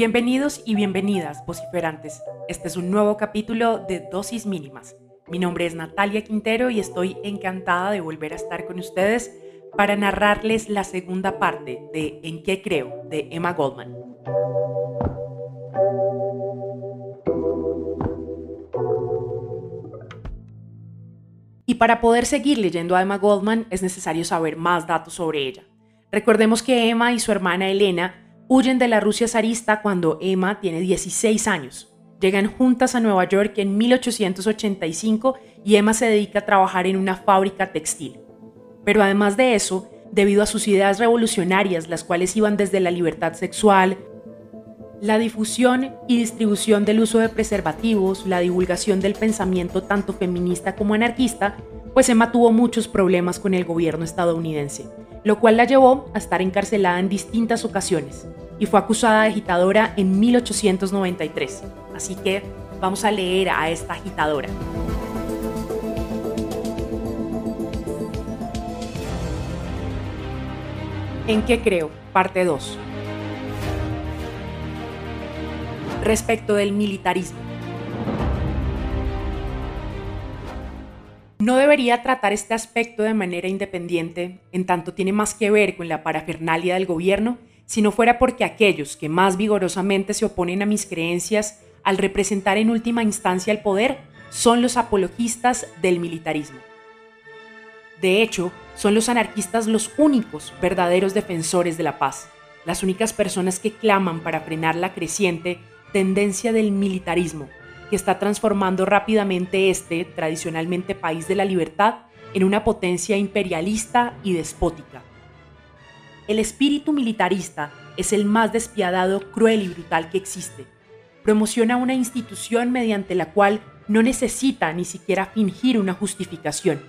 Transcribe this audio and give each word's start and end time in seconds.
Bienvenidos 0.00 0.62
y 0.64 0.76
bienvenidas, 0.76 1.44
vociferantes. 1.44 2.22
Este 2.48 2.68
es 2.68 2.78
un 2.78 2.90
nuevo 2.90 3.18
capítulo 3.18 3.80
de 3.80 4.00
Dosis 4.10 4.46
Mínimas. 4.46 4.96
Mi 5.28 5.38
nombre 5.38 5.66
es 5.66 5.74
Natalia 5.74 6.24
Quintero 6.24 6.70
y 6.70 6.80
estoy 6.80 7.18
encantada 7.22 7.90
de 7.90 8.00
volver 8.00 8.32
a 8.32 8.36
estar 8.36 8.64
con 8.66 8.78
ustedes 8.78 9.30
para 9.76 9.96
narrarles 9.96 10.70
la 10.70 10.84
segunda 10.84 11.38
parte 11.38 11.82
de 11.92 12.18
En 12.22 12.42
qué 12.42 12.62
creo 12.62 13.02
de 13.10 13.28
Emma 13.30 13.52
Goldman. 13.52 13.94
Y 21.66 21.74
para 21.74 22.00
poder 22.00 22.24
seguir 22.24 22.56
leyendo 22.56 22.96
a 22.96 23.02
Emma 23.02 23.18
Goldman 23.18 23.66
es 23.68 23.82
necesario 23.82 24.24
saber 24.24 24.56
más 24.56 24.86
datos 24.86 25.12
sobre 25.12 25.46
ella. 25.46 25.64
Recordemos 26.10 26.62
que 26.62 26.88
Emma 26.88 27.12
y 27.12 27.20
su 27.20 27.32
hermana 27.32 27.68
Elena 27.68 28.29
huyen 28.52 28.80
de 28.80 28.88
la 28.88 28.98
Rusia 28.98 29.28
zarista 29.28 29.80
cuando 29.80 30.18
Emma 30.20 30.58
tiene 30.58 30.80
16 30.80 31.46
años. 31.46 31.94
Llegan 32.20 32.48
juntas 32.48 32.96
a 32.96 33.00
Nueva 33.00 33.28
York 33.28 33.52
en 33.58 33.78
1885 33.78 35.36
y 35.64 35.76
Emma 35.76 35.94
se 35.94 36.06
dedica 36.06 36.40
a 36.40 36.46
trabajar 36.46 36.88
en 36.88 36.96
una 36.96 37.14
fábrica 37.14 37.70
textil. 37.70 38.18
Pero 38.84 39.04
además 39.04 39.36
de 39.36 39.54
eso, 39.54 39.88
debido 40.10 40.42
a 40.42 40.46
sus 40.46 40.66
ideas 40.66 40.98
revolucionarias, 40.98 41.88
las 41.88 42.02
cuales 42.02 42.36
iban 42.36 42.56
desde 42.56 42.80
la 42.80 42.90
libertad 42.90 43.34
sexual, 43.34 43.98
la 45.00 45.18
difusión 45.18 45.94
y 46.08 46.16
distribución 46.16 46.84
del 46.84 46.98
uso 46.98 47.20
de 47.20 47.28
preservativos, 47.28 48.26
la 48.26 48.40
divulgación 48.40 48.98
del 48.98 49.14
pensamiento 49.14 49.84
tanto 49.84 50.12
feminista 50.12 50.74
como 50.74 50.94
anarquista, 50.94 51.56
pues 51.94 52.08
Emma 52.08 52.32
tuvo 52.32 52.50
muchos 52.50 52.88
problemas 52.88 53.38
con 53.38 53.54
el 53.54 53.64
gobierno 53.64 54.04
estadounidense, 54.04 54.86
lo 55.22 55.38
cual 55.38 55.56
la 55.56 55.66
llevó 55.66 56.10
a 56.14 56.18
estar 56.18 56.42
encarcelada 56.42 56.98
en 56.98 57.08
distintas 57.08 57.64
ocasiones 57.64 58.26
y 58.60 58.66
fue 58.66 58.78
acusada 58.78 59.22
de 59.22 59.30
agitadora 59.30 59.94
en 59.96 60.20
1893. 60.20 61.64
Así 61.96 62.14
que 62.14 62.42
vamos 62.80 63.04
a 63.04 63.10
leer 63.10 63.48
a 63.48 63.70
esta 63.70 63.94
agitadora. 63.94 64.48
¿En 71.26 71.42
qué 71.42 71.60
creo? 71.60 71.90
Parte 72.12 72.44
2. 72.44 72.78
Respecto 76.04 76.54
del 76.54 76.72
militarismo. 76.72 77.38
No 81.38 81.56
debería 81.56 82.02
tratar 82.02 82.34
este 82.34 82.52
aspecto 82.52 83.02
de 83.02 83.14
manera 83.14 83.48
independiente, 83.48 84.40
en 84.52 84.66
tanto 84.66 84.92
tiene 84.92 85.12
más 85.12 85.32
que 85.32 85.50
ver 85.50 85.76
con 85.76 85.88
la 85.88 86.02
parafernalia 86.02 86.74
del 86.74 86.84
gobierno, 86.84 87.38
si 87.70 87.82
no 87.82 87.92
fuera 87.92 88.18
porque 88.18 88.42
aquellos 88.42 88.96
que 88.96 89.08
más 89.08 89.36
vigorosamente 89.36 90.12
se 90.12 90.24
oponen 90.24 90.60
a 90.60 90.66
mis 90.66 90.86
creencias 90.86 91.60
al 91.84 91.98
representar 91.98 92.58
en 92.58 92.68
última 92.68 93.04
instancia 93.04 93.52
el 93.52 93.60
poder 93.60 93.98
son 94.28 94.60
los 94.60 94.76
apologistas 94.76 95.68
del 95.80 96.00
militarismo. 96.00 96.58
De 98.00 98.22
hecho, 98.22 98.50
son 98.74 98.96
los 98.96 99.08
anarquistas 99.08 99.68
los 99.68 99.92
únicos 99.98 100.52
verdaderos 100.60 101.14
defensores 101.14 101.76
de 101.76 101.84
la 101.84 102.00
paz, 102.00 102.28
las 102.64 102.82
únicas 102.82 103.12
personas 103.12 103.60
que 103.60 103.70
claman 103.70 104.18
para 104.18 104.40
frenar 104.40 104.74
la 104.74 104.92
creciente 104.92 105.60
tendencia 105.92 106.52
del 106.52 106.72
militarismo, 106.72 107.48
que 107.88 107.94
está 107.94 108.18
transformando 108.18 108.84
rápidamente 108.84 109.70
este, 109.70 110.04
tradicionalmente 110.04 110.96
país 110.96 111.28
de 111.28 111.36
la 111.36 111.44
libertad, 111.44 112.06
en 112.34 112.42
una 112.42 112.64
potencia 112.64 113.16
imperialista 113.16 114.14
y 114.24 114.32
despótica. 114.32 115.04
El 116.30 116.38
espíritu 116.38 116.92
militarista 116.92 117.72
es 117.98 118.14
el 118.14 118.24
más 118.24 118.52
despiadado, 118.52 119.30
cruel 119.32 119.62
y 119.62 119.68
brutal 119.68 120.08
que 120.10 120.16
existe. 120.18 120.64
Promociona 121.22 121.76
una 121.76 121.92
institución 121.92 122.70
mediante 122.70 123.14
la 123.14 123.32
cual 123.32 123.60
no 123.88 124.02
necesita 124.02 124.72
ni 124.72 124.86
siquiera 124.86 125.26
fingir 125.26 125.78
una 125.78 125.92
justificación 125.92 126.80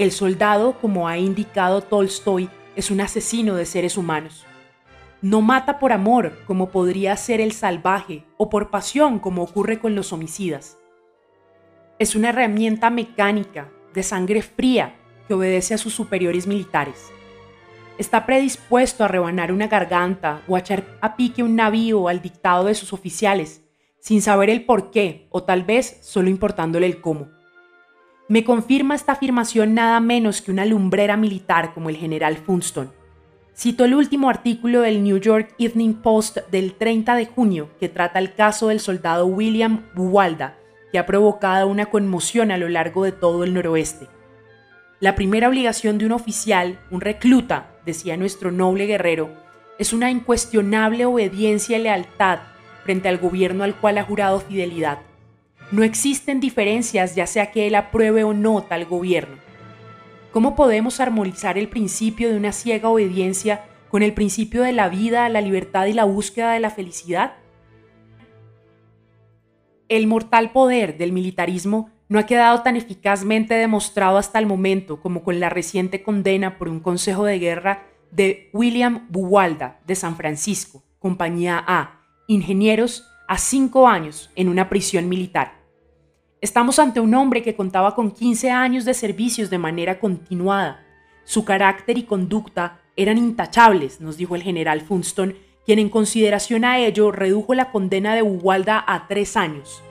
el 0.00 0.12
soldado, 0.12 0.78
como 0.80 1.08
ha 1.08 1.18
indicado 1.18 1.82
Tolstoy, 1.82 2.48
es 2.74 2.90
un 2.90 3.02
asesino 3.02 3.54
de 3.54 3.66
seres 3.66 3.98
humanos. 3.98 4.46
No 5.20 5.42
mata 5.42 5.78
por 5.78 5.92
amor, 5.92 6.38
como 6.46 6.70
podría 6.70 7.14
ser 7.18 7.42
el 7.42 7.52
salvaje, 7.52 8.24
o 8.38 8.48
por 8.48 8.70
pasión, 8.70 9.18
como 9.18 9.42
ocurre 9.42 9.78
con 9.78 9.94
los 9.94 10.14
homicidas. 10.14 10.78
Es 11.98 12.14
una 12.14 12.30
herramienta 12.30 12.88
mecánica, 12.88 13.68
de 13.92 14.02
sangre 14.02 14.40
fría, 14.40 14.96
que 15.28 15.34
obedece 15.34 15.74
a 15.74 15.78
sus 15.78 15.92
superiores 15.92 16.46
militares. 16.46 17.12
Está 18.00 18.24
predispuesto 18.24 19.04
a 19.04 19.08
rebanar 19.08 19.52
una 19.52 19.66
garganta 19.66 20.40
o 20.48 20.56
a 20.56 20.60
echar 20.60 20.84
a 21.02 21.16
pique 21.16 21.42
un 21.42 21.54
navío 21.54 22.08
al 22.08 22.22
dictado 22.22 22.64
de 22.64 22.74
sus 22.74 22.94
oficiales, 22.94 23.62
sin 23.98 24.22
saber 24.22 24.48
el 24.48 24.64
por 24.64 24.90
qué, 24.90 25.26
o 25.28 25.42
tal 25.42 25.64
vez 25.64 25.98
solo 26.00 26.30
importándole 26.30 26.86
el 26.86 27.02
cómo. 27.02 27.28
Me 28.26 28.42
confirma 28.42 28.94
esta 28.94 29.12
afirmación 29.12 29.74
nada 29.74 30.00
menos 30.00 30.40
que 30.40 30.50
una 30.50 30.64
lumbrera 30.64 31.18
militar 31.18 31.74
como 31.74 31.90
el 31.90 31.96
general 31.98 32.38
Funston. 32.38 32.90
Cito 33.54 33.84
el 33.84 33.94
último 33.94 34.30
artículo 34.30 34.80
del 34.80 35.04
New 35.04 35.18
York 35.18 35.54
Evening 35.58 35.92
Post 35.92 36.38
del 36.50 36.76
30 36.76 37.14
de 37.16 37.26
junio 37.26 37.68
que 37.78 37.90
trata 37.90 38.18
el 38.18 38.32
caso 38.32 38.68
del 38.68 38.80
soldado 38.80 39.26
William 39.26 39.90
Buwalda, 39.94 40.56
que 40.90 40.98
ha 40.98 41.04
provocado 41.04 41.68
una 41.68 41.84
conmoción 41.90 42.50
a 42.50 42.56
lo 42.56 42.70
largo 42.70 43.04
de 43.04 43.12
todo 43.12 43.44
el 43.44 43.52
noroeste. 43.52 44.08
La 45.00 45.14
primera 45.14 45.48
obligación 45.48 45.96
de 45.96 46.04
un 46.04 46.12
oficial, 46.12 46.78
un 46.90 47.00
recluta, 47.00 47.70
decía 47.90 48.16
nuestro 48.16 48.52
noble 48.52 48.86
guerrero, 48.86 49.30
es 49.78 49.92
una 49.92 50.10
incuestionable 50.10 51.06
obediencia 51.06 51.76
y 51.76 51.82
lealtad 51.82 52.40
frente 52.84 53.08
al 53.08 53.18
gobierno 53.18 53.64
al 53.64 53.74
cual 53.74 53.98
ha 53.98 54.04
jurado 54.04 54.40
fidelidad. 54.40 54.98
No 55.72 55.82
existen 55.82 56.40
diferencias 56.40 57.14
ya 57.14 57.26
sea 57.26 57.50
que 57.50 57.66
él 57.66 57.74
apruebe 57.74 58.24
o 58.24 58.32
no 58.32 58.62
tal 58.62 58.84
gobierno. 58.84 59.36
¿Cómo 60.32 60.54
podemos 60.54 61.00
armonizar 61.00 61.58
el 61.58 61.68
principio 61.68 62.30
de 62.30 62.36
una 62.36 62.52
ciega 62.52 62.88
obediencia 62.88 63.64
con 63.88 64.02
el 64.02 64.14
principio 64.14 64.62
de 64.62 64.72
la 64.72 64.88
vida, 64.88 65.28
la 65.28 65.40
libertad 65.40 65.86
y 65.86 65.92
la 65.92 66.04
búsqueda 66.04 66.52
de 66.52 66.60
la 66.60 66.70
felicidad? 66.70 67.34
El 69.88 70.06
mortal 70.06 70.52
poder 70.52 70.96
del 70.96 71.12
militarismo 71.12 71.90
no 72.10 72.18
ha 72.18 72.26
quedado 72.26 72.62
tan 72.62 72.76
eficazmente 72.76 73.54
demostrado 73.54 74.18
hasta 74.18 74.40
el 74.40 74.46
momento 74.46 75.00
como 75.00 75.22
con 75.22 75.38
la 75.38 75.48
reciente 75.48 76.02
condena 76.02 76.58
por 76.58 76.68
un 76.68 76.80
consejo 76.80 77.24
de 77.24 77.38
guerra 77.38 77.84
de 78.10 78.50
William 78.52 79.06
Buwalda 79.10 79.78
de 79.86 79.94
San 79.94 80.16
Francisco, 80.16 80.82
compañía 80.98 81.62
A, 81.64 82.00
ingenieros, 82.26 83.06
a 83.28 83.38
cinco 83.38 83.86
años 83.86 84.28
en 84.34 84.48
una 84.48 84.68
prisión 84.68 85.08
militar. 85.08 85.60
Estamos 86.40 86.80
ante 86.80 86.98
un 86.98 87.14
hombre 87.14 87.44
que 87.44 87.54
contaba 87.54 87.94
con 87.94 88.10
15 88.10 88.50
años 88.50 88.84
de 88.84 88.94
servicios 88.94 89.48
de 89.48 89.58
manera 89.58 90.00
continuada. 90.00 90.84
Su 91.22 91.44
carácter 91.44 91.96
y 91.96 92.02
conducta 92.02 92.80
eran 92.96 93.18
intachables, 93.18 94.00
nos 94.00 94.16
dijo 94.16 94.34
el 94.34 94.42
general 94.42 94.80
Funston, 94.80 95.36
quien 95.64 95.78
en 95.78 95.88
consideración 95.88 96.64
a 96.64 96.80
ello 96.80 97.12
redujo 97.12 97.54
la 97.54 97.70
condena 97.70 98.16
de 98.16 98.22
Uwalda 98.22 98.82
a 98.84 99.06
tres 99.06 99.36
años. 99.36 99.84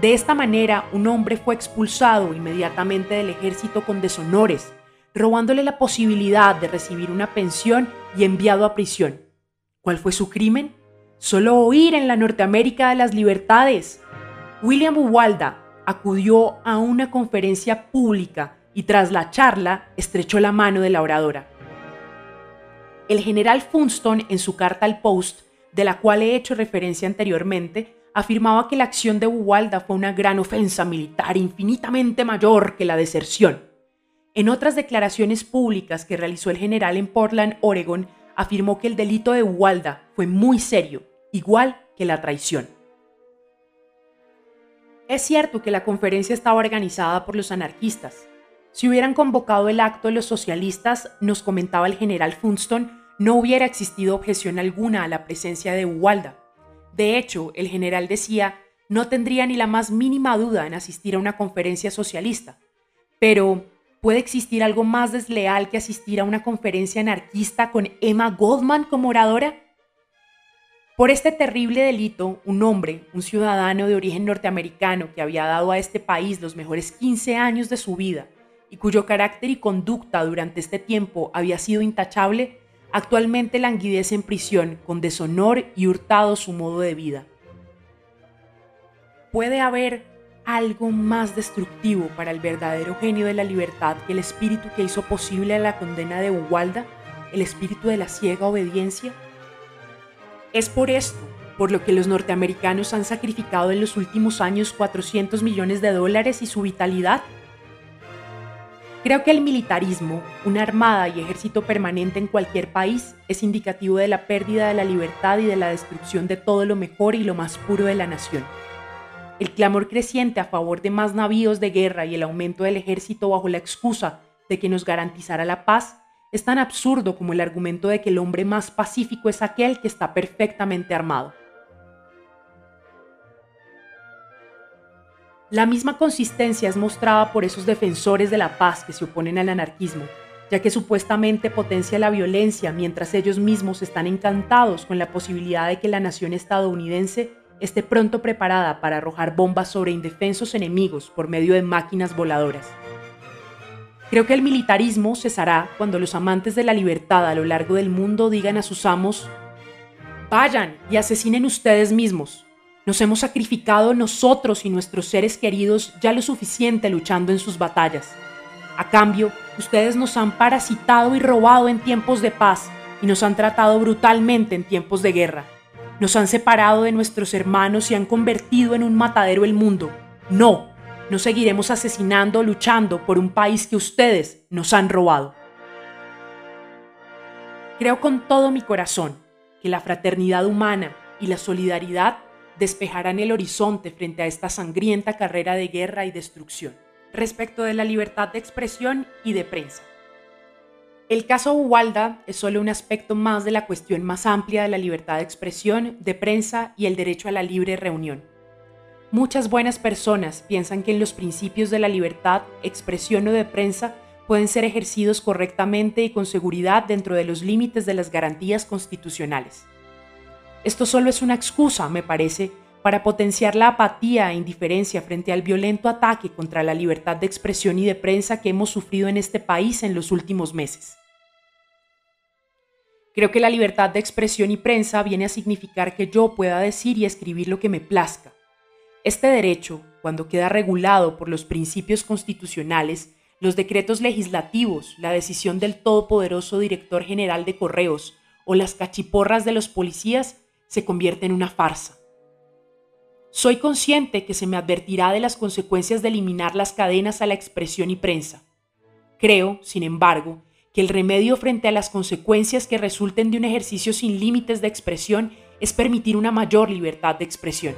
De 0.00 0.14
esta 0.14 0.32
manera, 0.32 0.84
un 0.92 1.08
hombre 1.08 1.36
fue 1.36 1.56
expulsado 1.56 2.32
inmediatamente 2.32 3.14
del 3.14 3.30
ejército 3.30 3.84
con 3.84 4.00
deshonores, 4.00 4.72
robándole 5.12 5.64
la 5.64 5.76
posibilidad 5.76 6.54
de 6.54 6.68
recibir 6.68 7.10
una 7.10 7.34
pensión 7.34 7.88
y 8.16 8.22
enviado 8.22 8.64
a 8.64 8.76
prisión. 8.76 9.20
¿Cuál 9.80 9.98
fue 9.98 10.12
su 10.12 10.30
crimen? 10.30 10.72
Solo 11.18 11.56
oír 11.56 11.94
en 11.94 12.06
la 12.06 12.14
Norteamérica 12.14 12.90
de 12.90 12.94
las 12.94 13.12
libertades, 13.12 14.00
William 14.62 14.96
Uwalda 14.96 15.64
acudió 15.84 16.58
a 16.64 16.78
una 16.78 17.10
conferencia 17.10 17.90
pública 17.90 18.56
y 18.74 18.84
tras 18.84 19.10
la 19.10 19.30
charla 19.30 19.88
estrechó 19.96 20.38
la 20.38 20.52
mano 20.52 20.80
de 20.80 20.90
la 20.90 21.02
oradora. 21.02 21.48
El 23.08 23.18
general 23.20 23.62
Funston, 23.62 24.26
en 24.28 24.38
su 24.38 24.54
carta 24.54 24.86
al 24.86 25.00
Post, 25.00 25.40
de 25.72 25.82
la 25.82 25.98
cual 25.98 26.22
he 26.22 26.36
hecho 26.36 26.54
referencia 26.54 27.08
anteriormente, 27.08 27.97
afirmaba 28.14 28.68
que 28.68 28.76
la 28.76 28.84
acción 28.84 29.20
de 29.20 29.26
Uwalda 29.26 29.80
fue 29.80 29.96
una 29.96 30.12
gran 30.12 30.38
ofensa 30.38 30.84
militar 30.84 31.36
infinitamente 31.36 32.24
mayor 32.24 32.76
que 32.76 32.84
la 32.84 32.96
deserción. 32.96 33.64
En 34.34 34.48
otras 34.48 34.76
declaraciones 34.76 35.44
públicas 35.44 36.04
que 36.04 36.16
realizó 36.16 36.50
el 36.50 36.58
general 36.58 36.96
en 36.96 37.06
Portland, 37.06 37.56
Oregon, 37.60 38.08
afirmó 38.36 38.78
que 38.78 38.86
el 38.86 38.96
delito 38.96 39.32
de 39.32 39.42
Uwalda 39.42 40.08
fue 40.14 40.26
muy 40.26 40.60
serio, 40.60 41.02
igual 41.32 41.80
que 41.96 42.04
la 42.04 42.20
traición. 42.20 42.68
Es 45.08 45.22
cierto 45.22 45.62
que 45.62 45.70
la 45.70 45.84
conferencia 45.84 46.34
estaba 46.34 46.58
organizada 46.58 47.24
por 47.24 47.34
los 47.34 47.50
anarquistas. 47.50 48.28
Si 48.72 48.88
hubieran 48.88 49.14
convocado 49.14 49.68
el 49.68 49.80
acto 49.80 50.10
los 50.10 50.26
socialistas, 50.26 51.10
nos 51.20 51.42
comentaba 51.42 51.86
el 51.86 51.96
general 51.96 52.34
Funston, 52.34 53.02
no 53.18 53.34
hubiera 53.34 53.64
existido 53.64 54.14
objeción 54.14 54.58
alguna 54.58 55.02
a 55.02 55.08
la 55.08 55.24
presencia 55.24 55.72
de 55.72 55.86
Uwalda. 55.86 56.36
De 56.94 57.18
hecho, 57.18 57.52
el 57.54 57.68
general 57.68 58.08
decía, 58.08 58.58
no 58.88 59.08
tendría 59.08 59.46
ni 59.46 59.56
la 59.56 59.66
más 59.66 59.90
mínima 59.90 60.36
duda 60.36 60.66
en 60.66 60.74
asistir 60.74 61.14
a 61.14 61.18
una 61.18 61.36
conferencia 61.36 61.90
socialista. 61.90 62.58
Pero, 63.18 63.66
¿puede 64.00 64.18
existir 64.18 64.62
algo 64.62 64.84
más 64.84 65.12
desleal 65.12 65.68
que 65.68 65.76
asistir 65.76 66.20
a 66.20 66.24
una 66.24 66.42
conferencia 66.42 67.00
anarquista 67.00 67.70
con 67.70 67.90
Emma 68.00 68.30
Goldman 68.30 68.84
como 68.84 69.08
oradora? 69.08 69.54
Por 70.96 71.10
este 71.12 71.30
terrible 71.30 71.82
delito, 71.82 72.40
un 72.44 72.62
hombre, 72.64 73.04
un 73.14 73.22
ciudadano 73.22 73.86
de 73.86 73.94
origen 73.94 74.24
norteamericano 74.24 75.14
que 75.14 75.22
había 75.22 75.44
dado 75.44 75.70
a 75.70 75.78
este 75.78 76.00
país 76.00 76.40
los 76.40 76.56
mejores 76.56 76.90
15 76.90 77.36
años 77.36 77.68
de 77.68 77.76
su 77.76 77.94
vida 77.94 78.26
y 78.70 78.78
cuyo 78.78 79.06
carácter 79.06 79.50
y 79.50 79.56
conducta 79.56 80.24
durante 80.24 80.60
este 80.60 80.78
tiempo 80.78 81.30
había 81.34 81.58
sido 81.58 81.82
intachable, 81.82 82.58
actualmente 82.98 83.58
languidece 83.58 84.14
en 84.14 84.22
prisión 84.22 84.78
con 84.86 85.00
deshonor 85.00 85.64
y 85.74 85.86
hurtado 85.86 86.36
su 86.36 86.52
modo 86.52 86.80
de 86.80 86.94
vida. 86.94 87.24
¿Puede 89.32 89.60
haber 89.60 90.04
algo 90.44 90.90
más 90.90 91.36
destructivo 91.36 92.08
para 92.16 92.30
el 92.30 92.40
verdadero 92.40 92.96
genio 93.00 93.26
de 93.26 93.34
la 93.34 93.44
libertad 93.44 93.96
que 94.06 94.12
el 94.12 94.18
espíritu 94.18 94.68
que 94.74 94.82
hizo 94.82 95.02
posible 95.02 95.58
la 95.58 95.78
condena 95.78 96.20
de 96.20 96.30
Uwalda, 96.30 96.86
el 97.32 97.42
espíritu 97.42 97.88
de 97.88 97.98
la 97.98 98.08
ciega 98.08 98.46
obediencia? 98.46 99.12
Es 100.52 100.68
por 100.68 100.90
esto 100.90 101.18
por 101.58 101.72
lo 101.72 101.84
que 101.84 101.92
los 101.92 102.06
norteamericanos 102.06 102.94
han 102.94 103.04
sacrificado 103.04 103.72
en 103.72 103.80
los 103.80 103.96
últimos 103.96 104.40
años 104.40 104.72
400 104.72 105.42
millones 105.42 105.80
de 105.80 105.92
dólares 105.92 106.40
y 106.40 106.46
su 106.46 106.62
vitalidad. 106.62 107.20
Creo 109.04 109.22
que 109.22 109.30
el 109.30 109.42
militarismo, 109.42 110.22
una 110.44 110.62
armada 110.62 111.08
y 111.08 111.20
ejército 111.20 111.62
permanente 111.62 112.18
en 112.18 112.26
cualquier 112.26 112.72
país, 112.72 113.14
es 113.28 113.44
indicativo 113.44 113.96
de 113.96 114.08
la 114.08 114.26
pérdida 114.26 114.66
de 114.66 114.74
la 114.74 114.82
libertad 114.82 115.38
y 115.38 115.46
de 115.46 115.54
la 115.54 115.68
destrucción 115.68 116.26
de 116.26 116.36
todo 116.36 116.64
lo 116.64 116.74
mejor 116.74 117.14
y 117.14 117.22
lo 117.22 117.36
más 117.36 117.58
puro 117.58 117.84
de 117.84 117.94
la 117.94 118.08
nación. 118.08 118.44
El 119.38 119.52
clamor 119.52 119.88
creciente 119.88 120.40
a 120.40 120.46
favor 120.46 120.82
de 120.82 120.90
más 120.90 121.14
navíos 121.14 121.60
de 121.60 121.70
guerra 121.70 122.06
y 122.06 122.16
el 122.16 122.24
aumento 122.24 122.64
del 122.64 122.76
ejército 122.76 123.28
bajo 123.28 123.48
la 123.48 123.58
excusa 123.58 124.20
de 124.48 124.58
que 124.58 124.68
nos 124.68 124.84
garantizara 124.84 125.44
la 125.44 125.64
paz 125.64 126.00
es 126.32 126.44
tan 126.44 126.58
absurdo 126.58 127.16
como 127.16 127.32
el 127.32 127.40
argumento 127.40 127.86
de 127.86 128.00
que 128.00 128.10
el 128.10 128.18
hombre 128.18 128.44
más 128.44 128.72
pacífico 128.72 129.28
es 129.28 129.42
aquel 129.42 129.80
que 129.80 129.86
está 129.86 130.12
perfectamente 130.12 130.92
armado. 130.92 131.32
La 135.50 135.64
misma 135.64 135.96
consistencia 135.96 136.68
es 136.68 136.76
mostrada 136.76 137.32
por 137.32 137.42
esos 137.42 137.64
defensores 137.64 138.30
de 138.30 138.36
la 138.36 138.58
paz 138.58 138.84
que 138.84 138.92
se 138.92 139.06
oponen 139.06 139.38
al 139.38 139.48
anarquismo, 139.48 140.04
ya 140.50 140.60
que 140.60 140.70
supuestamente 140.70 141.48
potencia 141.48 141.98
la 141.98 142.10
violencia 142.10 142.70
mientras 142.70 143.14
ellos 143.14 143.38
mismos 143.38 143.80
están 143.80 144.06
encantados 144.06 144.84
con 144.84 144.98
la 144.98 145.10
posibilidad 145.10 145.66
de 145.66 145.80
que 145.80 145.88
la 145.88 146.00
nación 146.00 146.34
estadounidense 146.34 147.30
esté 147.60 147.82
pronto 147.82 148.20
preparada 148.20 148.82
para 148.82 148.98
arrojar 148.98 149.36
bombas 149.36 149.70
sobre 149.70 149.90
indefensos 149.90 150.54
enemigos 150.54 151.10
por 151.16 151.28
medio 151.28 151.54
de 151.54 151.62
máquinas 151.62 152.14
voladoras. 152.14 152.68
Creo 154.10 154.26
que 154.26 154.34
el 154.34 154.42
militarismo 154.42 155.16
cesará 155.16 155.70
cuando 155.78 155.98
los 155.98 156.14
amantes 156.14 156.56
de 156.56 156.64
la 156.64 156.74
libertad 156.74 157.26
a 157.26 157.34
lo 157.34 157.46
largo 157.46 157.76
del 157.76 157.88
mundo 157.88 158.28
digan 158.28 158.58
a 158.58 158.62
sus 158.62 158.84
amos, 158.84 159.30
vayan 160.28 160.76
y 160.90 160.96
asesinen 160.96 161.46
ustedes 161.46 161.90
mismos. 161.90 162.47
Nos 162.88 163.02
hemos 163.02 163.18
sacrificado 163.18 163.92
nosotros 163.92 164.64
y 164.64 164.70
nuestros 164.70 165.04
seres 165.08 165.36
queridos 165.36 165.92
ya 166.00 166.14
lo 166.14 166.22
suficiente 166.22 166.88
luchando 166.88 167.32
en 167.32 167.38
sus 167.38 167.58
batallas. 167.58 168.14
A 168.78 168.88
cambio, 168.88 169.30
ustedes 169.58 169.94
nos 169.94 170.16
han 170.16 170.32
parasitado 170.32 171.14
y 171.14 171.18
robado 171.18 171.68
en 171.68 171.80
tiempos 171.80 172.22
de 172.22 172.30
paz 172.30 172.70
y 173.02 173.06
nos 173.06 173.22
han 173.22 173.36
tratado 173.36 173.78
brutalmente 173.78 174.54
en 174.54 174.64
tiempos 174.64 175.02
de 175.02 175.12
guerra. 175.12 175.44
Nos 176.00 176.16
han 176.16 176.28
separado 176.28 176.84
de 176.84 176.92
nuestros 176.92 177.34
hermanos 177.34 177.90
y 177.90 177.94
han 177.94 178.06
convertido 178.06 178.74
en 178.74 178.82
un 178.82 178.94
matadero 178.94 179.44
el 179.44 179.52
mundo. 179.52 179.90
No, 180.30 180.70
no 181.10 181.18
seguiremos 181.18 181.70
asesinando 181.70 182.38
o 182.38 182.42
luchando 182.42 183.04
por 183.04 183.18
un 183.18 183.28
país 183.28 183.66
que 183.66 183.76
ustedes 183.76 184.46
nos 184.48 184.72
han 184.72 184.88
robado. 184.88 185.34
Creo 187.78 188.00
con 188.00 188.26
todo 188.26 188.50
mi 188.50 188.62
corazón 188.62 189.18
que 189.60 189.68
la 189.68 189.80
fraternidad 189.82 190.46
humana 190.46 190.96
y 191.20 191.26
la 191.26 191.36
solidaridad 191.36 192.20
despejarán 192.58 193.20
el 193.20 193.32
horizonte 193.32 193.90
frente 193.90 194.22
a 194.22 194.26
esta 194.26 194.48
sangrienta 194.48 195.16
carrera 195.16 195.54
de 195.54 195.68
guerra 195.68 196.04
y 196.04 196.10
destrucción. 196.10 196.74
Respecto 197.12 197.62
de 197.62 197.74
la 197.74 197.84
libertad 197.84 198.28
de 198.28 198.38
expresión 198.38 199.06
y 199.24 199.32
de 199.32 199.44
prensa. 199.44 199.82
El 201.08 201.24
caso 201.24 201.54
Ubalda 201.54 202.22
es 202.26 202.36
solo 202.36 202.60
un 202.60 202.68
aspecto 202.68 203.14
más 203.14 203.44
de 203.46 203.50
la 203.50 203.66
cuestión 203.66 204.02
más 204.02 204.26
amplia 204.26 204.62
de 204.62 204.68
la 204.68 204.76
libertad 204.76 205.16
de 205.16 205.22
expresión, 205.22 205.96
de 206.00 206.14
prensa 206.14 206.74
y 206.76 206.84
el 206.84 206.96
derecho 206.96 207.28
a 207.28 207.32
la 207.32 207.42
libre 207.42 207.76
reunión. 207.76 208.22
Muchas 209.10 209.48
buenas 209.48 209.78
personas 209.78 210.44
piensan 210.46 210.82
que 210.82 210.90
en 210.90 211.00
los 211.00 211.14
principios 211.14 211.70
de 211.70 211.78
la 211.78 211.88
libertad, 211.88 212.42
expresión 212.62 213.26
o 213.26 213.32
de 213.32 213.46
prensa 213.46 213.94
pueden 214.26 214.48
ser 214.48 214.66
ejercidos 214.66 215.22
correctamente 215.22 216.04
y 216.04 216.10
con 216.10 216.26
seguridad 216.26 216.84
dentro 216.84 217.14
de 217.14 217.24
los 217.24 217.40
límites 217.40 217.86
de 217.86 217.94
las 217.94 218.12
garantías 218.12 218.66
constitucionales. 218.66 219.64
Esto 220.68 220.84
solo 220.84 221.08
es 221.08 221.22
una 221.22 221.32
excusa, 221.32 221.88
me 221.88 222.02
parece, 222.02 222.52
para 222.82 223.02
potenciar 223.02 223.54
la 223.54 223.68
apatía 223.68 224.30
e 224.30 224.34
indiferencia 224.34 225.00
frente 225.00 225.32
al 225.32 225.40
violento 225.40 225.88
ataque 225.88 226.28
contra 226.28 226.62
la 226.62 226.74
libertad 226.74 227.16
de 227.16 227.24
expresión 227.24 227.78
y 227.78 227.86
de 227.86 227.94
prensa 227.94 228.42
que 228.42 228.50
hemos 228.50 228.68
sufrido 228.68 229.08
en 229.08 229.16
este 229.16 229.40
país 229.40 229.82
en 229.82 229.94
los 229.94 230.12
últimos 230.12 230.52
meses. 230.52 230.98
Creo 233.14 233.30
que 233.30 233.40
la 233.40 233.48
libertad 233.48 233.88
de 233.88 233.98
expresión 233.98 234.50
y 234.50 234.58
prensa 234.58 235.02
viene 235.02 235.24
a 235.24 235.30
significar 235.30 235.96
que 235.96 236.08
yo 236.08 236.34
pueda 236.34 236.60
decir 236.60 236.98
y 236.98 237.06
escribir 237.06 237.48
lo 237.48 237.58
que 237.58 237.70
me 237.70 237.80
plazca, 237.80 238.34
este 239.04 239.28
derecho, 239.28 239.80
cuando 240.02 240.28
queda 240.28 240.50
regulado 240.50 241.16
por 241.16 241.30
los 241.30 241.46
principios 241.46 242.04
constitucionales, 242.04 243.14
los 243.40 243.56
decretos 243.56 244.02
legislativos, 244.02 244.96
la 244.98 245.12
decisión 245.12 245.60
del 245.60 245.76
todopoderoso 245.76 246.58
director 246.58 247.04
general 247.04 247.46
de 247.46 247.56
correos 247.56 248.18
o 248.44 248.54
las 248.54 248.74
cachiporras 248.74 249.46
de 249.46 249.52
los 249.52 249.66
policías, 249.68 250.42
se 250.68 250.84
convierte 250.84 251.26
en 251.26 251.32
una 251.32 251.48
farsa. 251.48 251.98
Soy 253.30 253.56
consciente 253.56 254.24
que 254.24 254.34
se 254.34 254.46
me 254.46 254.56
advertirá 254.56 255.12
de 255.12 255.20
las 255.20 255.36
consecuencias 255.36 256.00
de 256.00 256.08
eliminar 256.08 256.54
las 256.54 256.72
cadenas 256.72 257.20
a 257.20 257.26
la 257.26 257.34
expresión 257.34 257.90
y 257.90 257.96
prensa. 257.96 258.44
Creo, 259.18 259.58
sin 259.62 259.82
embargo, 259.82 260.44
que 260.72 260.80
el 260.80 260.88
remedio 260.88 261.36
frente 261.36 261.68
a 261.68 261.72
las 261.72 261.90
consecuencias 261.90 262.66
que 262.66 262.78
resulten 262.78 263.30
de 263.30 263.38
un 263.38 263.44
ejercicio 263.44 263.92
sin 263.92 264.20
límites 264.20 264.60
de 264.60 264.68
expresión 264.68 265.32
es 265.60 265.72
permitir 265.72 266.16
una 266.16 266.30
mayor 266.30 266.70
libertad 266.70 267.16
de 267.16 267.24
expresión. 267.24 267.74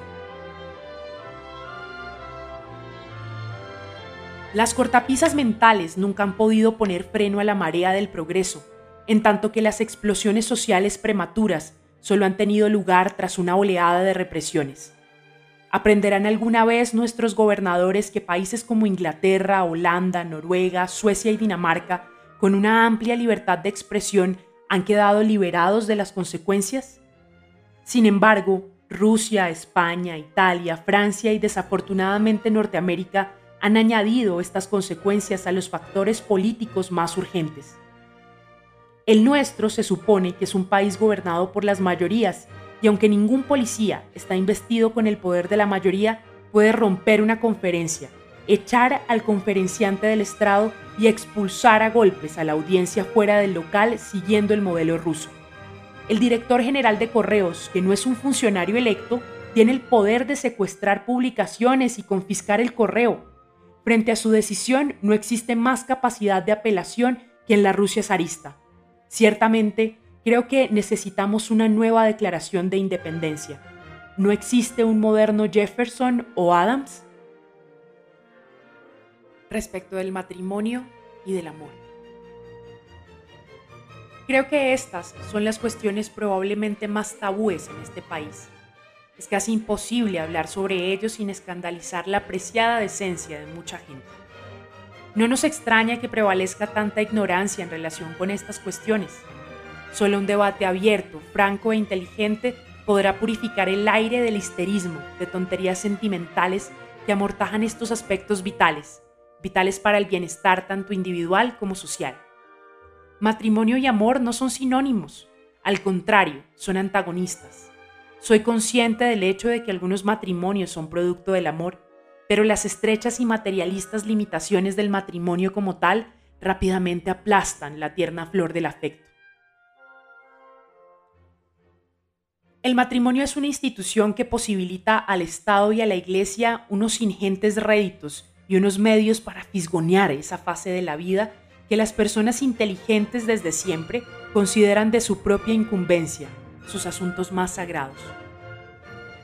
Las 4.53 4.75
cortapisas 4.75 5.35
mentales 5.35 5.97
nunca 5.97 6.25
han 6.25 6.37
podido 6.37 6.77
poner 6.77 7.05
freno 7.05 7.39
a 7.39 7.45
la 7.45 7.55
marea 7.55 7.93
del 7.93 8.09
progreso, 8.09 8.65
en 9.07 9.23
tanto 9.23 9.53
que 9.53 9.63
las 9.63 9.81
explosiones 9.81 10.45
sociales 10.45 10.99
prematuras 10.99 11.80
solo 12.01 12.27
han 12.27 12.37
tenido 12.37 12.69
lugar 12.69 13.17
tras 13.17 13.39
una 13.39 13.57
oleada 13.57 14.03
de 14.03 14.15
represiones. 14.15 14.95
¿Aprenderán 15.71 16.27
alguna 16.27 16.65
vez 16.65 16.95
nuestros 16.95 17.35
gobernadores 17.37 18.11
que 18.11 18.21
países 18.21 18.65
como 18.65 18.87
Inglaterra, 18.87 19.63
Holanda, 19.63 20.25
Noruega, 20.25 20.89
Suecia 20.89 21.31
y 21.31 21.37
Dinamarca, 21.37 22.09
con 22.39 22.55
una 22.55 22.87
amplia 22.87 23.15
libertad 23.15 23.59
de 23.59 23.69
expresión, 23.69 24.39
han 24.69 24.85
quedado 24.85 25.23
liberados 25.23 25.87
de 25.87 25.97
las 25.97 26.13
consecuencias? 26.13 27.01
Sin 27.85 28.07
embargo, 28.07 28.69
Rusia, 28.89 29.49
España, 29.49 30.19
Italia, 30.19 30.77
Francia 30.77 31.33
y 31.33 31.39
desafortunadamente 31.39 32.51
Norteamérica 32.51 33.35
han 33.61 33.77
añadido 33.77 34.41
estas 34.41 34.67
consecuencias 34.67 35.47
a 35.47 35.53
los 35.53 35.69
factores 35.69 36.21
políticos 36.21 36.91
más 36.91 37.17
urgentes. 37.17 37.77
El 39.11 39.25
nuestro 39.25 39.71
se 39.71 39.83
supone 39.83 40.37
que 40.37 40.45
es 40.45 40.55
un 40.55 40.67
país 40.67 40.97
gobernado 40.97 41.51
por 41.51 41.65
las 41.65 41.81
mayorías 41.81 42.47
y 42.81 42.87
aunque 42.87 43.09
ningún 43.09 43.43
policía 43.43 44.05
está 44.15 44.37
investido 44.37 44.95
con 44.95 45.09
el 45.09 45.17
poder 45.17 45.49
de 45.49 45.57
la 45.57 45.67
mayoría, 45.67 46.23
puede 46.53 46.71
romper 46.71 47.21
una 47.21 47.41
conferencia, 47.41 48.09
echar 48.47 49.03
al 49.09 49.25
conferenciante 49.25 50.07
del 50.07 50.21
estrado 50.21 50.73
y 50.97 51.09
expulsar 51.09 51.83
a 51.83 51.91
golpes 51.91 52.39
a 52.39 52.45
la 52.45 52.53
audiencia 52.53 53.05
fuera 53.05 53.39
del 53.39 53.53
local 53.53 53.99
siguiendo 53.99 54.55
el 54.55 54.61
modelo 54.61 54.97
ruso. 54.97 55.29
El 56.09 56.21
director 56.21 56.63
general 56.63 57.01
de 57.01 57.11
correos, 57.11 57.69
que 57.73 57.83
no 57.83 57.93
es 57.93 58.07
un 58.07 58.15
funcionario 58.15 58.77
electo, 58.77 59.21
tiene 59.55 59.73
el 59.73 59.81
poder 59.81 60.25
de 60.29 60.37
secuestrar 60.37 61.05
publicaciones 61.05 61.99
y 61.99 62.05
confiscar 62.05 62.61
el 62.61 62.75
correo, 62.75 63.29
Frente 63.83 64.13
a 64.13 64.17
su 64.17 64.31
decisión 64.31 64.95
no 65.03 65.15
existe 65.15 65.57
más 65.57 65.83
capacidad 65.83 66.45
de 66.45 66.53
apelación 66.53 67.19
que 67.49 67.55
en 67.55 67.65
la 67.65 67.73
Rusia 67.73 68.05
zarista. 68.05 68.61
Ciertamente, 69.11 69.99
creo 70.25 70.47
que 70.47 70.69
necesitamos 70.71 71.51
una 71.51 71.69
nueva 71.69 72.05
declaración 72.05 72.71
de 72.71 72.77
independencia. 72.77 73.61
¿No 74.17 74.31
existe 74.31 74.85
un 74.85 75.01
moderno 75.01 75.51
Jefferson 75.51 76.29
o 76.37 76.55
Adams? 76.55 77.03
Respecto 79.51 79.97
del 79.97 80.13
matrimonio 80.13 80.87
y 81.27 81.33
del 81.33 81.49
amor. 81.49 81.71
Creo 84.29 84.49
que 84.49 84.73
estas 84.73 85.13
son 85.33 85.45
las 85.45 85.59
cuestiones 85.59 86.09
probablemente 86.09 86.87
más 86.87 87.17
tabúes 87.19 87.69
en 87.69 87.83
este 87.83 88.03
país 88.03 88.49
es 89.21 89.29
casi 89.29 89.53
imposible 89.53 90.19
hablar 90.19 90.49
sobre 90.49 90.95
ello 90.95 91.11
sin 91.11 91.29
escandalizar 91.29 92.09
la 92.09 92.17
apreciada 92.17 92.79
decencia 92.79 93.39
de 93.39 93.45
mucha 93.53 93.77
gente. 93.77 94.07
No 95.15 95.27
nos 95.27 95.45
extraña 95.45 96.01
que 96.01 96.09
prevalezca 96.09 96.69
tanta 96.69 97.03
ignorancia 97.03 97.65
en 97.65 97.71
relación 97.71 98.15
con 98.15 98.31
estas 98.31 98.59
cuestiones. 98.59 99.19
Solo 99.93 100.19
un 100.19 100.27
debate 100.27 100.67
abierto, 100.67 101.21
franco 101.33 101.73
e 101.73 101.77
inteligente 101.77 102.55
podrá 102.87 103.19
purificar 103.19 103.69
el 103.69 103.89
aire 103.89 104.21
del 104.21 104.37
histerismo, 104.37 105.01
de 105.19 105.27
tonterías 105.27 105.79
sentimentales 105.79 106.71
que 107.07 107.13
amortajan 107.13 107.63
estos 107.63 107.91
aspectos 107.91 108.43
vitales, 108.43 109.03
vitales 109.43 109.81
para 109.81 109.99
el 109.99 110.05
bienestar 110.05 110.67
tanto 110.67 110.93
individual 110.93 111.57
como 111.59 111.75
social. 111.75 112.17
Matrimonio 113.19 113.77
y 113.77 113.87
amor 113.87 114.21
no 114.21 114.33
son 114.33 114.51
sinónimos, 114.51 115.29
al 115.63 115.83
contrario, 115.83 116.43
son 116.55 116.77
antagonistas. 116.77 117.71
Soy 118.19 118.41
consciente 118.41 119.05
del 119.05 119.23
hecho 119.23 119.49
de 119.49 119.63
que 119.63 119.71
algunos 119.71 120.05
matrimonios 120.05 120.71
son 120.71 120.89
producto 120.89 121.33
del 121.33 121.47
amor, 121.47 121.79
pero 122.31 122.45
las 122.45 122.65
estrechas 122.65 123.19
y 123.19 123.25
materialistas 123.25 124.07
limitaciones 124.07 124.77
del 124.77 124.89
matrimonio 124.89 125.53
como 125.53 125.79
tal 125.79 126.15
rápidamente 126.41 127.11
aplastan 127.11 127.81
la 127.81 127.97
tierna 127.97 128.25
flor 128.25 128.53
del 128.53 128.67
afecto. 128.67 129.05
El 132.63 132.77
matrimonio 132.77 133.25
es 133.25 133.37
una 133.37 133.49
institución 133.49 134.15
que 134.15 134.25
posibilita 134.25 134.97
al 134.97 135.23
Estado 135.23 135.73
y 135.73 135.81
a 135.81 135.87
la 135.87 135.97
Iglesia 135.97 136.67
unos 136.69 137.01
ingentes 137.01 137.57
réditos 137.57 138.33
y 138.47 138.55
unos 138.55 138.79
medios 138.79 139.21
para 139.21 139.43
fisgonear 139.43 140.13
esa 140.13 140.39
fase 140.39 140.71
de 140.71 140.83
la 140.83 140.95
vida 140.95 141.33
que 141.69 141.77
las 141.77 141.93
personas 141.93 142.43
inteligentes 142.43 143.27
desde 143.27 143.51
siempre 143.51 144.05
consideran 144.33 144.93
de 144.93 145.01
su 145.01 145.25
propia 145.25 145.53
incumbencia, 145.53 146.29
sus 146.69 146.87
asuntos 146.87 147.33
más 147.33 147.57
sagrados. 147.57 147.99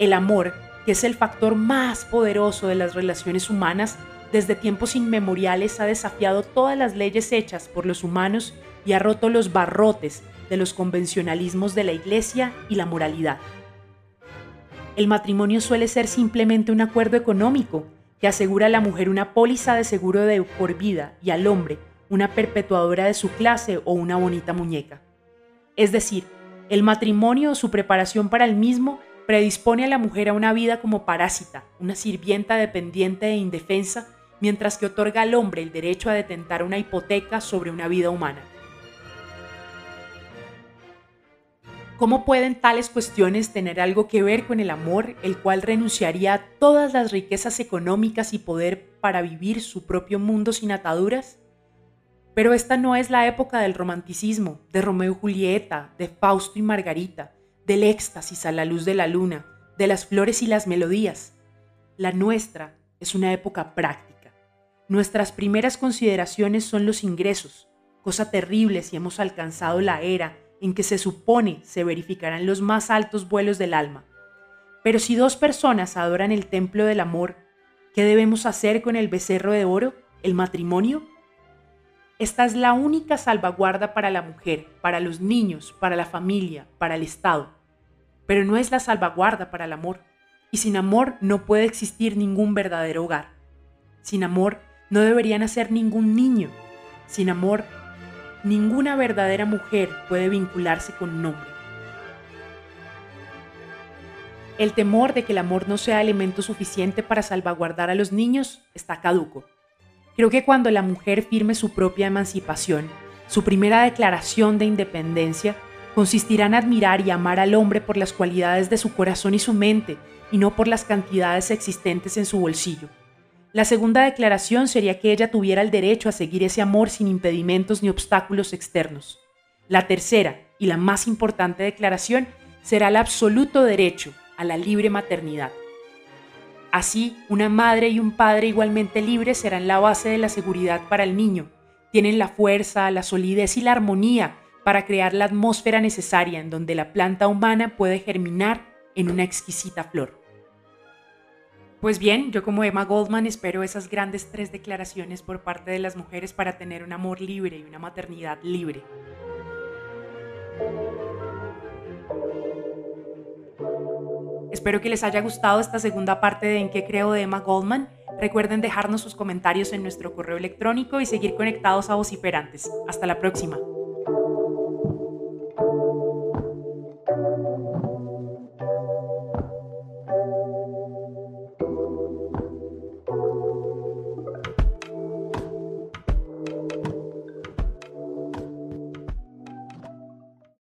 El 0.01 0.13
amor, 0.13 0.66
que 0.87 0.93
es 0.93 1.03
el 1.05 1.17
factor 1.17 1.57
más 1.57 2.05
poderoso 2.05 2.69
de 2.69 2.77
las 2.77 2.95
relaciones 2.95 3.51
humanas, 3.51 3.99
desde 4.33 4.55
tiempos 4.55 4.95
inmemoriales 4.95 5.81
ha 5.81 5.85
desafiado 5.85 6.45
todas 6.45 6.79
las 6.79 6.95
leyes 6.95 7.33
hechas 7.33 7.69
por 7.69 7.87
los 7.87 8.05
humanos 8.05 8.55
y 8.85 8.93
ha 8.93 9.01
roto 9.01 9.29
los 9.29 9.53
barrotes 9.53 10.23
de 10.49 10.57
los 10.57 10.73
convencionalismos 10.73 11.75
de 11.75 11.85
la 11.85 11.93
Iglesia 11.93 12.53
y 12.69 12.77
la 12.77 12.87
moralidad. 12.87 13.39
El 14.95 15.09
matrimonio 15.09 15.61
suele 15.61 15.89
ser 15.89 16.07
simplemente 16.07 16.71
un 16.71 16.81
acuerdo 16.81 17.17
económico 17.17 17.85
que 18.21 18.29
asegura 18.29 18.67
a 18.67 18.71
la 18.71 18.81
mujer 18.81 19.11
una 19.11 19.35
póliza 19.35 19.75
de 19.75 19.83
seguro 19.83 20.21
de 20.21 20.43
por 20.43 20.79
vida 20.79 21.15
y 21.21 21.31
al 21.31 21.49
hombre 21.49 21.79
una 22.09 22.29
perpetuadora 22.29 23.07
de 23.07 23.15
su 23.15 23.29
clase 23.31 23.81
o 23.85 23.93
una 23.93 24.17
bonita 24.17 24.53
muñeca. 24.53 25.03
Es 25.75 25.91
decir, 25.91 26.25
el 26.69 26.85
matrimonio 26.85 27.51
o 27.51 27.55
su 27.57 27.73
preparación 27.73 28.29
para 28.29 28.45
el 28.45 28.55
mismo 28.55 29.01
predispone 29.27 29.85
a 29.85 29.89
la 29.89 29.99
mujer 29.99 30.29
a 30.29 30.33
una 30.33 30.53
vida 30.53 30.81
como 30.81 31.05
parásita, 31.05 31.65
una 31.81 31.97
sirvienta 31.97 32.57
dependiente 32.57 33.27
e 33.27 33.37
indefensa, 33.37 34.09
mientras 34.41 34.79
que 34.79 34.87
otorga 34.87 35.23
al 35.23 35.35
hombre 35.35 35.63
el 35.63 35.73
derecho 35.73 36.11
a 36.11 36.15
detentar 36.15 36.63
una 36.63 36.79
hipoteca 36.79 37.41
sobre 37.41 37.71
una 37.71 37.89
vida 37.89 38.11
humana. 38.11 38.43
¿Cómo 41.97 42.27
pueden 42.27 42.55
tales 42.61 42.91
cuestiones 42.91 43.55
tener 43.55 43.81
algo 43.81 44.07
que 44.07 44.23
ver 44.23 44.47
con 44.47 44.61
el 44.61 44.69
amor, 44.69 45.17
el 45.23 45.39
cual 45.39 45.63
renunciaría 45.63 46.35
a 46.35 46.45
todas 46.59 46.93
las 46.93 47.11
riquezas 47.11 47.59
económicas 47.59 48.35
y 48.35 48.39
poder 48.39 48.91
para 49.01 49.23
vivir 49.23 49.63
su 49.63 49.87
propio 49.87 50.19
mundo 50.19 50.53
sin 50.53 50.73
ataduras? 50.73 51.39
Pero 52.35 52.53
esta 52.53 52.77
no 52.77 52.97
es 52.97 53.09
la 53.09 53.27
época 53.27 53.61
del 53.61 53.73
romanticismo, 53.73 54.61
de 54.71 54.83
Romeo 54.83 55.13
y 55.13 55.17
Julieta, 55.19 55.95
de 55.99 56.09
Fausto 56.09 56.59
y 56.59 56.63
Margarita, 56.63 57.33
del 57.67 57.83
éxtasis 57.83 58.47
a 58.47 58.53
la 58.53 58.65
luz 58.65 58.85
de 58.85 58.95
la 58.95 59.09
luna, 59.09 59.47
de 59.77 59.87
las 59.87 60.07
flores 60.07 60.43
y 60.43 60.47
las 60.47 60.67
melodías. 60.67 61.35
La 61.97 62.13
nuestra 62.13 62.79
es 63.01 63.15
una 63.15 63.33
época 63.33 63.75
práctica. 63.75 64.33
Nuestras 64.89 65.33
primeras 65.33 65.77
consideraciones 65.77 66.65
son 66.65 66.87
los 66.87 67.03
ingresos, 67.03 67.69
cosa 68.03 68.31
terrible 68.31 68.83
si 68.83 68.97
hemos 68.97 69.19
alcanzado 69.19 69.81
la 69.81 70.01
era 70.01 70.39
en 70.61 70.75
que 70.75 70.85
se 70.85 70.97
supone 70.97 71.61
se 71.65 71.85
verificarán 71.85 72.47
los 72.47 72.61
más 72.61 72.91
altos 72.91 73.29
vuelos 73.29 73.59
del 73.59 73.75
alma. 73.75 74.05
Pero 74.85 75.01
si 75.01 75.17
dos 75.17 75.37
personas 75.37 75.97
adoran 75.97 76.31
el 76.31 76.47
templo 76.47 76.85
del 76.85 77.01
amor, 77.01 77.37
¿qué 77.95 78.05
debemos 78.05 78.47
hacer 78.47 78.81
con 78.81 78.95
el 78.95 79.09
becerro 79.09 79.53
de 79.53 79.65
oro, 79.65 79.95
el 80.23 80.35
matrimonio? 80.35 81.03
Esta 82.19 82.47
es 82.47 82.55
la 82.55 82.73
única 82.73 83.19
salvaguarda 83.19 83.93
para 83.93 84.09
la 84.09 84.23
mujer, 84.23 84.69
para 84.81 85.01
los 85.01 85.21
niños, 85.21 85.75
para 85.79 85.97
la 85.97 86.07
familia, 86.07 86.67
para 86.79 86.95
el 86.95 87.03
Estado. 87.03 87.51
Pero 88.27 88.43
no 88.47 88.57
es 88.57 88.71
la 88.71 88.81
salvaguarda 88.81 89.51
para 89.51 89.67
el 89.67 89.73
amor. 89.75 90.01
Y 90.51 90.57
sin 90.57 90.79
amor 90.79 91.17
no 91.21 91.45
puede 91.45 91.65
existir 91.65 92.17
ningún 92.17 92.55
verdadero 92.55 93.05
hogar. 93.05 93.35
Sin 94.01 94.25
amor 94.25 94.61
no 94.89 95.01
debería 95.01 95.39
nacer 95.39 95.71
ningún 95.71 96.17
niño. 96.17 96.49
Sin 97.07 97.29
amor 97.29 97.65
ninguna 98.45 98.97
verdadera 98.97 99.45
mujer 99.45 99.91
puede 100.09 100.31
vincularse 100.31 100.95
con 100.95 101.11
un 101.11 101.27
hombre. 101.27 101.51
El 104.57 104.73
temor 104.73 105.13
de 105.13 105.25
que 105.25 105.33
el 105.33 105.39
amor 105.39 105.69
no 105.69 105.77
sea 105.77 106.01
elemento 106.01 106.41
suficiente 106.41 107.03
para 107.03 107.21
salvaguardar 107.21 107.91
a 107.91 107.95
los 107.95 108.11
niños 108.11 108.63
está 108.73 109.03
caduco. 109.03 109.45
Creo 110.17 110.31
que 110.31 110.45
cuando 110.45 110.71
la 110.71 110.81
mujer 110.81 111.23
firme 111.23 111.55
su 111.55 111.75
propia 111.75 112.07
emancipación, 112.07 112.89
su 113.29 113.45
primera 113.45 113.83
declaración 113.83 114.59
de 114.59 114.65
independencia 114.65 115.57
consistirá 115.95 116.47
en 116.47 116.55
admirar 116.55 117.07
y 117.07 117.11
amar 117.11 117.39
al 117.39 117.55
hombre 117.55 117.83
por 117.83 117.99
las 117.99 118.13
cualidades 118.13 118.71
de 118.71 118.79
su 118.79 118.95
corazón 118.95 119.35
y 119.35 119.39
su 119.39 119.53
mente, 119.53 119.99
y 120.33 120.39
no 120.39 120.57
por 120.57 120.69
las 120.69 120.85
cantidades 120.85 121.51
existentes 121.51 122.17
en 122.17 122.25
su 122.25 122.41
bolsillo. 122.41 122.89
La 123.53 123.65
segunda 123.65 124.05
declaración 124.05 124.69
sería 124.69 125.01
que 125.01 125.13
ella 125.13 125.31
tuviera 125.31 125.63
el 125.63 125.71
derecho 125.71 126.09
a 126.09 126.13
seguir 126.13 126.43
ese 126.43 126.63
amor 126.63 126.91
sin 126.91 127.09
impedimentos 127.09 127.83
ni 127.83 127.89
obstáculos 127.89 128.53
externos. 128.53 129.19
La 129.69 129.87
tercera, 129.87 130.41
y 130.59 130.67
la 130.67 130.77
más 130.77 131.07
importante 131.07 131.63
declaración, 131.63 132.27
será 132.63 132.89
el 132.89 132.97
absoluto 132.97 133.65
derecho 133.65 134.13
a 134.37 134.45
la 134.45 134.57
libre 134.57 134.91
maternidad. 134.91 135.53
Así, 136.73 137.17
una 137.29 137.49
madre 137.49 137.89
y 137.89 138.01
un 138.01 138.13
padre 138.13 138.49
igualmente 138.49 139.01
libres 139.01 139.39
serán 139.39 139.67
la 139.67 139.79
base 139.79 140.09
de 140.09 140.19
la 140.19 140.29
seguridad 140.29 140.83
para 140.89 141.05
el 141.05 141.17
niño. 141.17 141.51
Tienen 141.93 142.19
la 142.19 142.29
fuerza, 142.29 142.91
la 142.91 143.03
solidez 143.03 143.57
y 143.57 143.63
la 143.63 143.73
armonía 143.73 144.37
para 144.65 144.85
crear 144.85 145.15
la 145.15 145.27
atmósfera 145.27 145.81
necesaria 145.81 146.41
en 146.41 146.51
donde 146.51 146.75
la 146.75 146.93
planta 146.93 147.29
humana 147.29 147.77
puede 147.77 148.01
germinar 148.01 148.67
en 148.95 149.11
una 149.11 149.23
exquisita 149.23 149.85
flor. 149.85 150.21
Pues 151.81 151.99
bien, 151.99 152.33
yo 152.33 152.43
como 152.43 152.65
Emma 152.65 152.85
Goldman 152.85 153.27
espero 153.27 153.63
esas 153.63 153.89
grandes 153.89 154.33
tres 154.33 154.51
declaraciones 154.51 155.23
por 155.23 155.43
parte 155.43 155.71
de 155.71 155.79
las 155.79 155.95
mujeres 155.95 156.33
para 156.33 156.59
tener 156.59 156.83
un 156.83 156.93
amor 156.93 157.21
libre 157.21 157.59
y 157.59 157.63
una 157.63 157.79
maternidad 157.79 158.39
libre. 158.43 158.83
Espero 164.57 164.81
que 164.81 164.89
les 164.89 165.05
haya 165.05 165.21
gustado 165.21 165.61
esta 165.61 165.79
segunda 165.79 166.19
parte 166.19 166.47
de 166.47 166.57
En 166.57 166.71
qué 166.71 166.87
creo 166.87 167.13
de 167.13 167.21
Emma 167.21 167.41
Goldman. 167.41 167.91
Recuerden 168.19 168.63
dejarnos 168.63 169.03
sus 169.03 169.15
comentarios 169.15 169.75
en 169.75 169.83
nuestro 169.83 170.15
correo 170.15 170.39
electrónico 170.39 170.99
y 170.99 171.05
seguir 171.05 171.35
conectados 171.35 171.91
a 171.91 171.95
Vociferantes. 171.95 172.71
Hasta 172.89 173.07
la 173.07 173.19
próxima. 173.19 173.59